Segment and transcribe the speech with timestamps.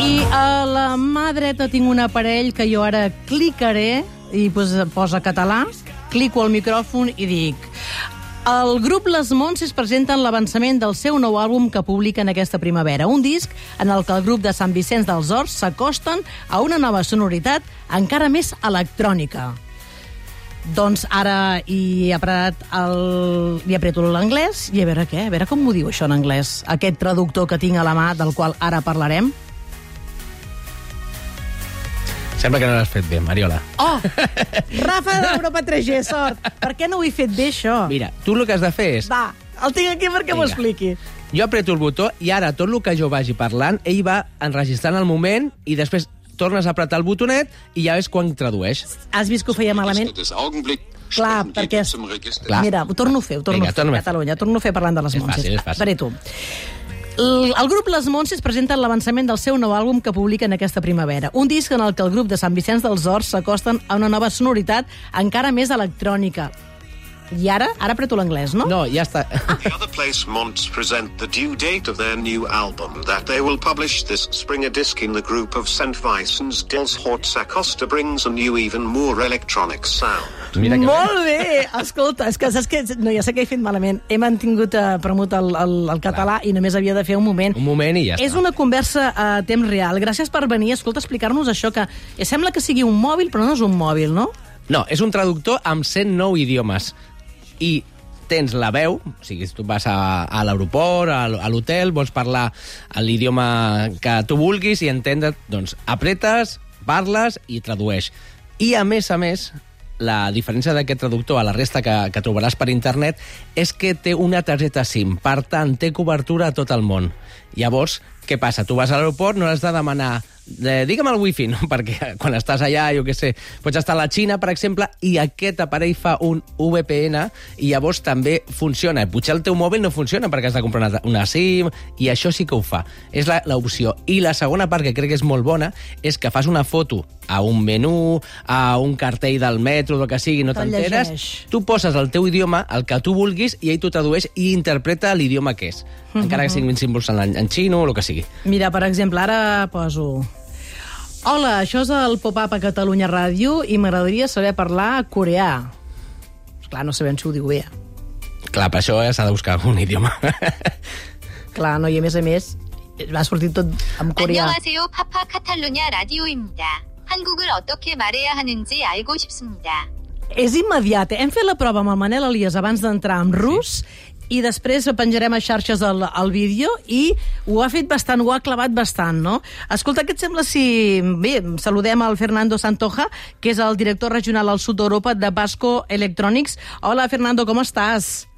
[0.00, 5.20] I a la mà dreta tinc un aparell que jo ara clicaré i pues, posa
[5.24, 5.64] català,
[6.12, 7.70] clico al micròfon i dic...
[8.50, 13.06] El grup Les Montses presenten l'avançament del seu nou àlbum que publiquen aquesta primavera.
[13.06, 16.80] Un disc en el que el grup de Sant Vicenç dels Horts s'acosten a una
[16.80, 17.62] nova sonoritat
[18.00, 19.52] encara més electrònica.
[20.76, 23.62] Doncs ara hi he apretat el...
[23.66, 26.60] hi apreto l'anglès i a veure què, a veure com m'ho diu això en anglès.
[26.68, 29.32] Aquest traductor que tinc a la mà, del qual ara parlarem.
[32.40, 33.58] Sembla que no l'has fet bé, Mariola.
[33.80, 33.98] Oh!
[34.88, 36.40] Rafa de l'Europa 3G, sort!
[36.60, 37.82] Per què no ho he fet bé, això?
[37.90, 39.10] Mira, tu el que has de fer és...
[39.12, 40.94] Va, el tinc aquí perquè m'ho expliqui.
[41.36, 44.96] Jo apreto el botó i ara tot el que jo vagi parlant, ell va enregistrant
[44.98, 46.08] el moment i després
[46.40, 48.86] tornes a apretar el botonet i ja ves quan tradueix.
[49.12, 50.10] Has vist que ho feia malament?
[51.10, 51.82] Clar, perquè...
[52.46, 52.60] Clar.
[52.62, 53.82] Mira, ho torno a fer, ho torno Vinga, a fer.
[53.82, 54.02] a.
[54.04, 55.96] Catalunya, torno a fer parlant de les És fàcil, és fàcil.
[55.98, 56.12] Tu.
[57.20, 61.32] El, el grup Les Montses presenta l'avançament del seu nou àlbum que publiquen aquesta primavera.
[61.34, 64.08] Un disc en el que el grup de Sant Vicenç dels Horts s'acosten a una
[64.08, 64.88] nova sonoritat
[65.18, 66.48] encara més electrònica.
[67.36, 67.68] I ara?
[67.78, 68.66] Ara apreto l'anglès, no?
[68.66, 69.22] No, ja està.
[69.62, 73.58] The other place Monts present the due date of their new album that they will
[73.58, 74.64] publish this spring.
[74.64, 75.94] A disc in the group of St.
[75.96, 80.26] Vicens dels Horts Acosta brings a new, even more electronic sound.
[80.56, 80.84] Mira que.
[80.86, 81.68] Molt bé!
[81.80, 82.82] Escolta, és que saps que...
[82.98, 84.02] No, ja sé que he fet malament.
[84.10, 87.54] He mantingut eh, premut el, el, el català i només havia de fer un moment.
[87.56, 88.42] Un moment i ja És està.
[88.42, 90.02] una conversa a temps real.
[90.02, 93.54] Gràcies per venir, escolta, explicar-nos això, que eh, sembla que sigui un mòbil, però no
[93.54, 94.30] és un mòbil, no?
[94.70, 96.92] No, és un traductor amb 109 idiomes.
[97.60, 97.72] I
[98.30, 102.50] tens la veu, o sigui, si tu vas a, a l'aeroport, a, l'hotel, vols parlar
[103.02, 108.12] l'idioma que tu vulguis i entendre, doncs apretes, parles i tradueix.
[108.62, 109.50] I, a més a més,
[110.00, 113.20] la diferència d'aquest traductor a la resta que, que trobaràs per internet
[113.58, 117.10] és que té una targeta SIM, per tant, té cobertura a tot el món.
[117.58, 118.64] Llavors, què passa?
[118.64, 121.58] Tu vas a l'aeroport, no has de demanar eh, digue'm el wifi, no?
[121.70, 123.32] perquè quan estàs allà, jo què sé,
[123.62, 127.28] pots estar a la Xina, per exemple, i aquest aparell fa un VPN
[127.58, 129.06] i llavors també funciona.
[129.10, 132.32] Potser el teu mòbil no funciona perquè has de comprar una, una SIM i això
[132.34, 132.84] sí que ho fa.
[133.12, 133.94] És la- l'opció.
[134.06, 135.72] I la segona part, que crec que és molt bona,
[136.02, 138.18] és que fas una foto a un menú,
[138.50, 140.50] a un cartell del metro, del que sigui, no
[140.82, 141.12] t'enteres,
[141.50, 145.14] tu poses el teu idioma, el que tu vulguis, i ell t'ho tradueix i interpreta
[145.14, 145.84] l'idioma que és.
[146.10, 148.09] Encara que siguin símbols en, en xino o el que sigui
[148.45, 150.25] Mira, per exemple, ara poso...
[151.25, 155.71] Hola, això és el Pop-Up a Catalunya Ràdio i m'agradaria saber parlar coreà.
[156.69, 157.63] Clar, no sabem si ho diu bé.
[158.53, 160.11] Clar, per això s'ha de buscar un idioma.
[161.55, 162.51] Clar, no, i a més a més,
[163.09, 164.45] va sortir tot en coreà.
[164.45, 164.87] 안녕하세요.
[164.91, 166.63] 파파 카탈루냐 라디오입니다.
[167.05, 169.87] 한국을 어떻게 말해야 하는지 알고 싶습니다.
[170.35, 171.11] És immediat.
[171.11, 171.21] eh?
[171.21, 173.83] Hem fet la prova amb el Manel Elias abans d'entrar en rus
[174.30, 177.12] i després penjarem a xarxes el, el vídeo i
[177.50, 179.40] ho ha fet bastant, ho ha clavat bastant, no?
[179.74, 180.64] Escolta, què et sembla si...
[181.20, 183.08] Bé, saludem al Fernando Santoja,
[183.42, 186.56] que és el director regional al sud d'Europa de Basco Electronics.
[186.86, 188.28] Hola, Fernando, com estàs?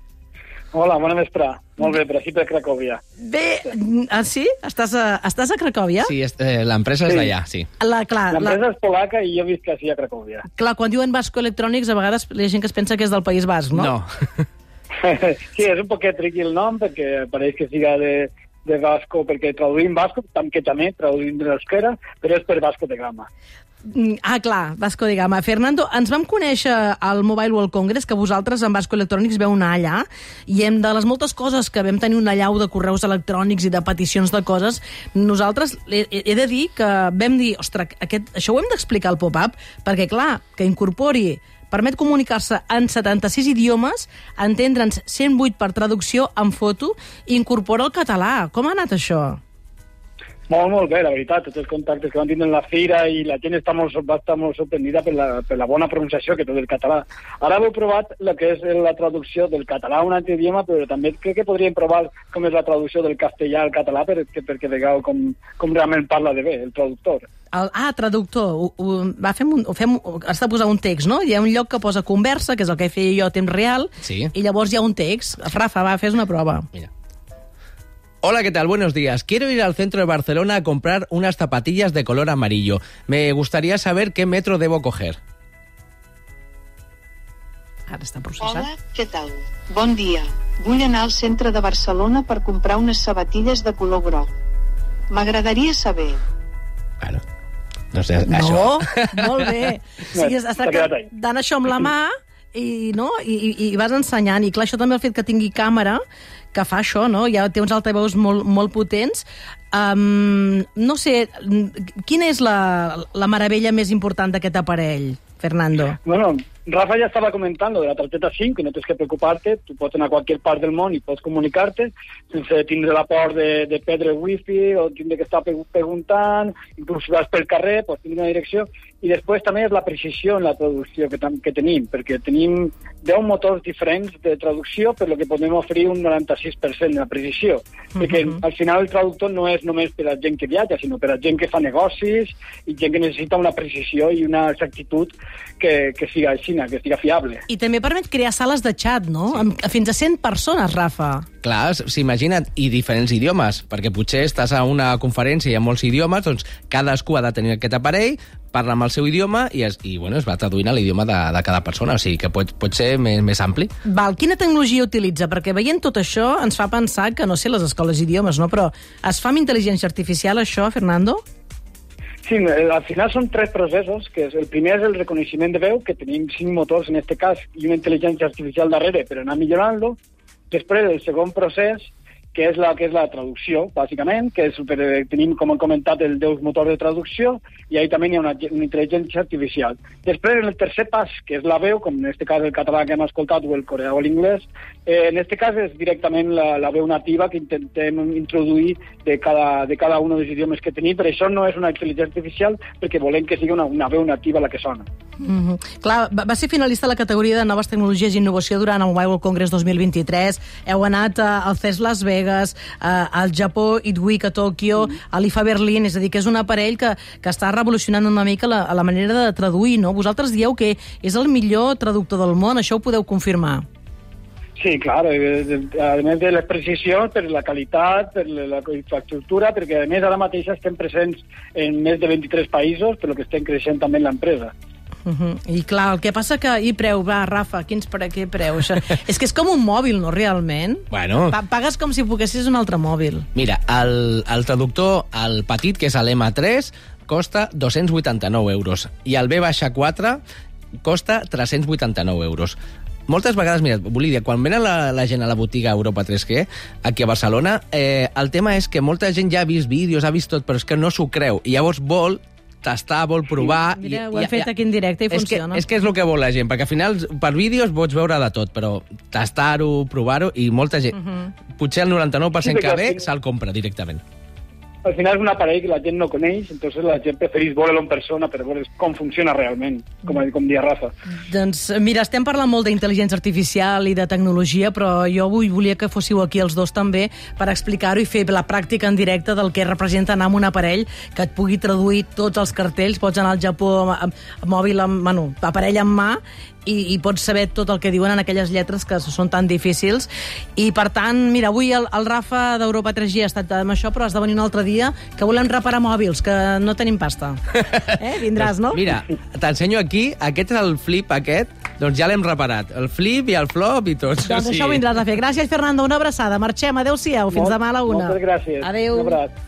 [0.72, 1.50] Hola, bona vesprà.
[1.76, 2.96] Molt bé, per aquí per Cracòvia.
[3.32, 3.60] Bé,
[4.08, 4.46] ah, sí?
[4.64, 6.06] Estàs a, estàs a Cracòvia?
[6.08, 7.18] Sí, és- eh, l'empresa és Sí.
[7.18, 7.60] d'allà, sí.
[7.84, 10.40] La, clar, la, L'empresa és polaca i jo visc així a Cracòvia.
[10.56, 13.10] clar, quan diuen Basco Electronics, a vegades hi ha gent que es pensa que és
[13.12, 13.82] del País Basc, no?
[13.84, 14.04] No.
[15.56, 18.12] sí, és un poquet tricky el nom perquè pareix que siga de,
[18.68, 22.88] de basco, perquè traduïm basco, tam que també traduïm de l'euskera, però és per basco
[22.90, 23.28] de gama.
[23.82, 25.42] Mm, Ah, clar, Vasco de Gama.
[25.42, 26.70] Fernando, ens vam conèixer
[27.00, 30.04] al Mobile World Congress, que vosaltres amb Vasco Electronics veu anar allà,
[30.46, 33.72] i hem de les moltes coses que vam tenir una llau de correus electrònics i
[33.74, 34.78] de peticions de coses,
[35.14, 39.18] nosaltres he, he de dir que vam dir, ostres, aquest, això ho hem d'explicar al
[39.18, 41.40] pop-up, perquè, clar, que incorpori
[41.72, 46.92] permet comunicar-se en 76 idiomes, entendre'ns 108 per traducció en foto,
[47.26, 48.50] i incorpora el català.
[48.52, 49.24] Com ha anat això?
[50.50, 53.22] Molt, molt bé, la veritat, tots els contactes que van tindre en la fira i
[53.24, 56.44] la gent està molt, va estar molt sorprendida per la, per la bona pronunciació que
[56.44, 56.98] té del català.
[57.40, 60.84] Ara heu provat el que és la traducció del català a un altre idioma, però
[60.90, 62.04] també crec que podríem provar
[62.34, 66.34] com és la traducció del castellà al català perquè, perquè vegeu com, com realment parla
[66.36, 67.22] de bé el traductor.
[67.52, 68.52] El, ah, traductor.
[68.56, 71.20] Ho, ho, va, fem un, ho fem, has de posar un text, no?
[71.22, 73.52] Hi ha un lloc que posa conversa, que és el que feia jo a temps
[73.52, 74.24] real, Sí.
[74.32, 75.38] i llavors hi ha un text.
[75.52, 76.62] Rafa, va, fes una prova.
[76.72, 76.88] Mira.
[78.24, 78.68] Hola, ¿qué tal?
[78.68, 79.24] Buenos días.
[79.24, 82.80] Quiero ir al centro de Barcelona a comprar unas zapatillas de color amarillo.
[83.08, 85.18] Me gustaría saber qué metro debo coger.
[87.92, 88.62] Ara està processat.
[88.62, 89.26] Hola, què tal?
[89.74, 90.22] Bon dia.
[90.64, 94.30] Vull anar al centre de Barcelona per comprar unes sabatilles de color groc.
[95.10, 96.14] M'agradaria saber.
[97.02, 97.18] Bueno,
[97.92, 99.26] no sé, No, això.
[99.26, 99.80] molt bé.
[100.14, 101.98] Sí, es, es S'ha tracta quedat això amb la mà
[102.54, 103.08] i, no?
[103.24, 104.44] I, i, i vas ensenyant.
[104.44, 105.98] I clar, això també el fet que tingui càmera,
[106.52, 107.24] que fa això, no?
[107.32, 109.24] Ja té uns altaveus molt, molt potents.
[109.72, 111.26] Um, no sé,
[112.08, 112.56] quina és la,
[113.16, 115.98] la meravella més important d'aquest aparell, Fernando?
[116.04, 116.36] Bueno,
[116.66, 119.96] Rafa ya estaba comentando de la tarjeta 5 y no tienes que preocuparte, tú puedes
[119.96, 121.88] anar a cualquier part del món i pots comunicar-te
[122.30, 127.02] sense tindre la por de, de perdre el wifi o tindre que estar preguntant, inclús
[127.04, 128.68] si vas pel carrer, pots tindre una direcció.
[129.02, 132.70] I després també és la precisió en la traducció que, que tenim, perquè tenim
[133.02, 137.58] 10 motors diferents de traducció, lo que podem oferir un 96% de precisió.
[137.96, 141.10] Perquè al final el traductor no és només per a gent que viatja, sinó per
[141.10, 142.30] a gent que fa negocis
[142.70, 145.10] i gent que necessita una precisió i una exactitud
[145.62, 147.38] que, que siga així, que siga fiable.
[147.48, 149.30] I també permet crear sales de xat, no?
[149.32, 149.40] Sí.
[149.44, 151.12] Amb fins a 100 persones, Rafa.
[151.42, 155.86] Clar, s'imagina't, i diferents idiomes, perquè potser estàs a una conferència i hi ha molts
[155.86, 158.18] idiomes, doncs cadascú ha de tenir aquest aparell,
[158.52, 161.18] parla amb el seu idioma i es, i, bueno, es va traduint a l'idioma de,
[161.34, 163.66] de cada persona, o sigui que pot, pot ser més, més ampli.
[163.96, 165.30] Val, quina tecnologia utilitza?
[165.32, 168.50] Perquè veient tot això ens fa pensar que, no sé, les escoles d'idiomes, no?
[168.52, 168.68] Però
[169.08, 171.18] es fa amb intel·ligència artificial, això, Fernando?
[172.22, 175.62] Sí, eh, al final són tres processos, que és, el primer és el reconeixement de
[175.62, 179.36] veu, que tenim cinc motors en aquest cas i una intel·ligència artificial darrere per anar
[179.40, 179.96] millorant-lo.
[180.54, 181.82] Després, el segon procés,
[182.34, 185.60] que és la que és la traducció, bàsicament, que és super, eh, tenim, com hem
[185.60, 189.76] comentat, el deus motor de traducció, i ahí també hi ha una, una intel·ligència artificial.
[190.04, 192.84] Després, en el tercer pas, que és la veu, com en aquest cas el català
[192.86, 194.44] que hem escoltat, o el coreà o l'inglès,
[194.86, 199.66] eh, en aquest cas és directament la, la veu nativa que intentem introduir de cada,
[199.66, 203.00] de cada un dels idiomes que tenim, per això no és una intel·ligència artificial, perquè
[203.02, 204.84] volem que sigui una, una veu nativa la que sona.
[205.18, 205.80] Mm -hmm.
[205.80, 209.06] Clar, va, va ser finalista la categoria de Noves Tecnologies i Innovació durant el Mobile
[209.06, 210.40] World Congress 2023.
[210.66, 215.10] Heu anat a, al CES Las Vegas, a, al Japó, ITWIC a Tòquio, mm.
[215.10, 218.24] a l'IFA Berlín, és a dir, que és un aparell que, que està revolucionant una
[218.24, 219.94] mica la, la manera de traduir, no?
[219.96, 223.60] Vosaltres dieu que és el millor traductor del món, això ho podeu confirmar.
[224.62, 229.80] Sí, claro, eh, a més de la precisió, per la qualitat, per la infraestructura, perquè
[229.82, 231.24] a més ara mateix estem presents
[231.58, 234.52] en més de 23 països, per lo que estem creixent també en l'empresa.
[235.04, 235.38] Uh -huh.
[235.46, 236.60] I clar, el que passa que...
[236.60, 238.58] I preu, va, Rafa, quins per què preu?
[238.58, 238.80] Això?
[239.10, 240.78] és que és com un mòbil, no, realment?
[240.90, 241.30] Bueno.
[241.30, 243.22] Pa pagues com si poguessis un altre mòbil.
[243.34, 246.72] Mira, el, el traductor, el petit, que és l'M3,
[247.06, 248.88] costa 289 euros.
[249.04, 250.20] I el B-4
[250.82, 252.56] costa 389 euros.
[253.06, 256.46] Moltes vegades, mira, Bolívia, quan venen la, la gent a la botiga Europa 3G,
[256.84, 260.14] aquí a Barcelona, eh, el tema és que molta gent ja ha vist vídeos, ha
[260.14, 261.42] vist tot, però és que no s'ho creu.
[261.42, 262.20] I llavors vol
[262.64, 263.76] tastar, vol provar...
[263.82, 265.52] Mira, ho hem fet aquí en directe i és funciona.
[265.54, 267.96] Que, és que és el que vol la gent, perquè al final per vídeos pots
[267.98, 268.76] veure de tot, però
[269.14, 270.96] tastar-ho, provar-ho, i molta gent...
[270.96, 271.54] Uh -huh.
[271.58, 274.00] Potser el 99% Sí, que ve se'l compra directament.
[274.82, 277.84] Al final és un aparell que la gent no coneix, entonces la gent prefereix veure-lo
[277.84, 280.90] en persona per veure com funciona realment, com, com dia Rafa.
[281.30, 285.90] Doncs mira, estem parlant molt d'intel·ligència artificial i de tecnologia, però jo avui volia que
[285.92, 287.08] fóssiu aquí els dos també
[287.38, 290.86] per explicar-ho i fer la pràctica en directe del que representa anar amb un aparell
[291.14, 292.98] que et pugui traduir tots els cartells.
[293.02, 296.10] Pots anar al Japó amb, amb, amb mòbil, amb, bueno, aparell en mà,
[296.64, 300.08] i, i pots saber tot el que diuen en aquelles lletres que són tan difícils.
[300.56, 304.06] I, per tant, mira, avui el, el Rafa d'Europa 3G ha estat amb això, però
[304.06, 307.34] has de venir un altre dia que volem reparar mòbils, que no tenim pasta.
[308.02, 308.16] Eh?
[308.22, 308.72] Vindràs, no?
[308.72, 309.02] Doncs Mira,
[309.40, 311.50] t'ensenyo aquí, aquest és el flip aquest,
[311.80, 312.70] doncs ja l'hem reparat.
[312.78, 314.20] El flip i el flop i tot.
[314.28, 315.16] Doncs això ho vindràs a fer.
[315.18, 315.84] Gràcies, Fernando.
[315.86, 316.38] Una abraçada.
[316.42, 316.76] Marxem.
[316.82, 317.30] Adéu-siau.
[317.34, 318.06] Fins Molt- demà a la una.
[318.08, 318.62] moltes gràcies.
[318.66, 319.00] Adéu.
[319.00, 319.32] Un abraç.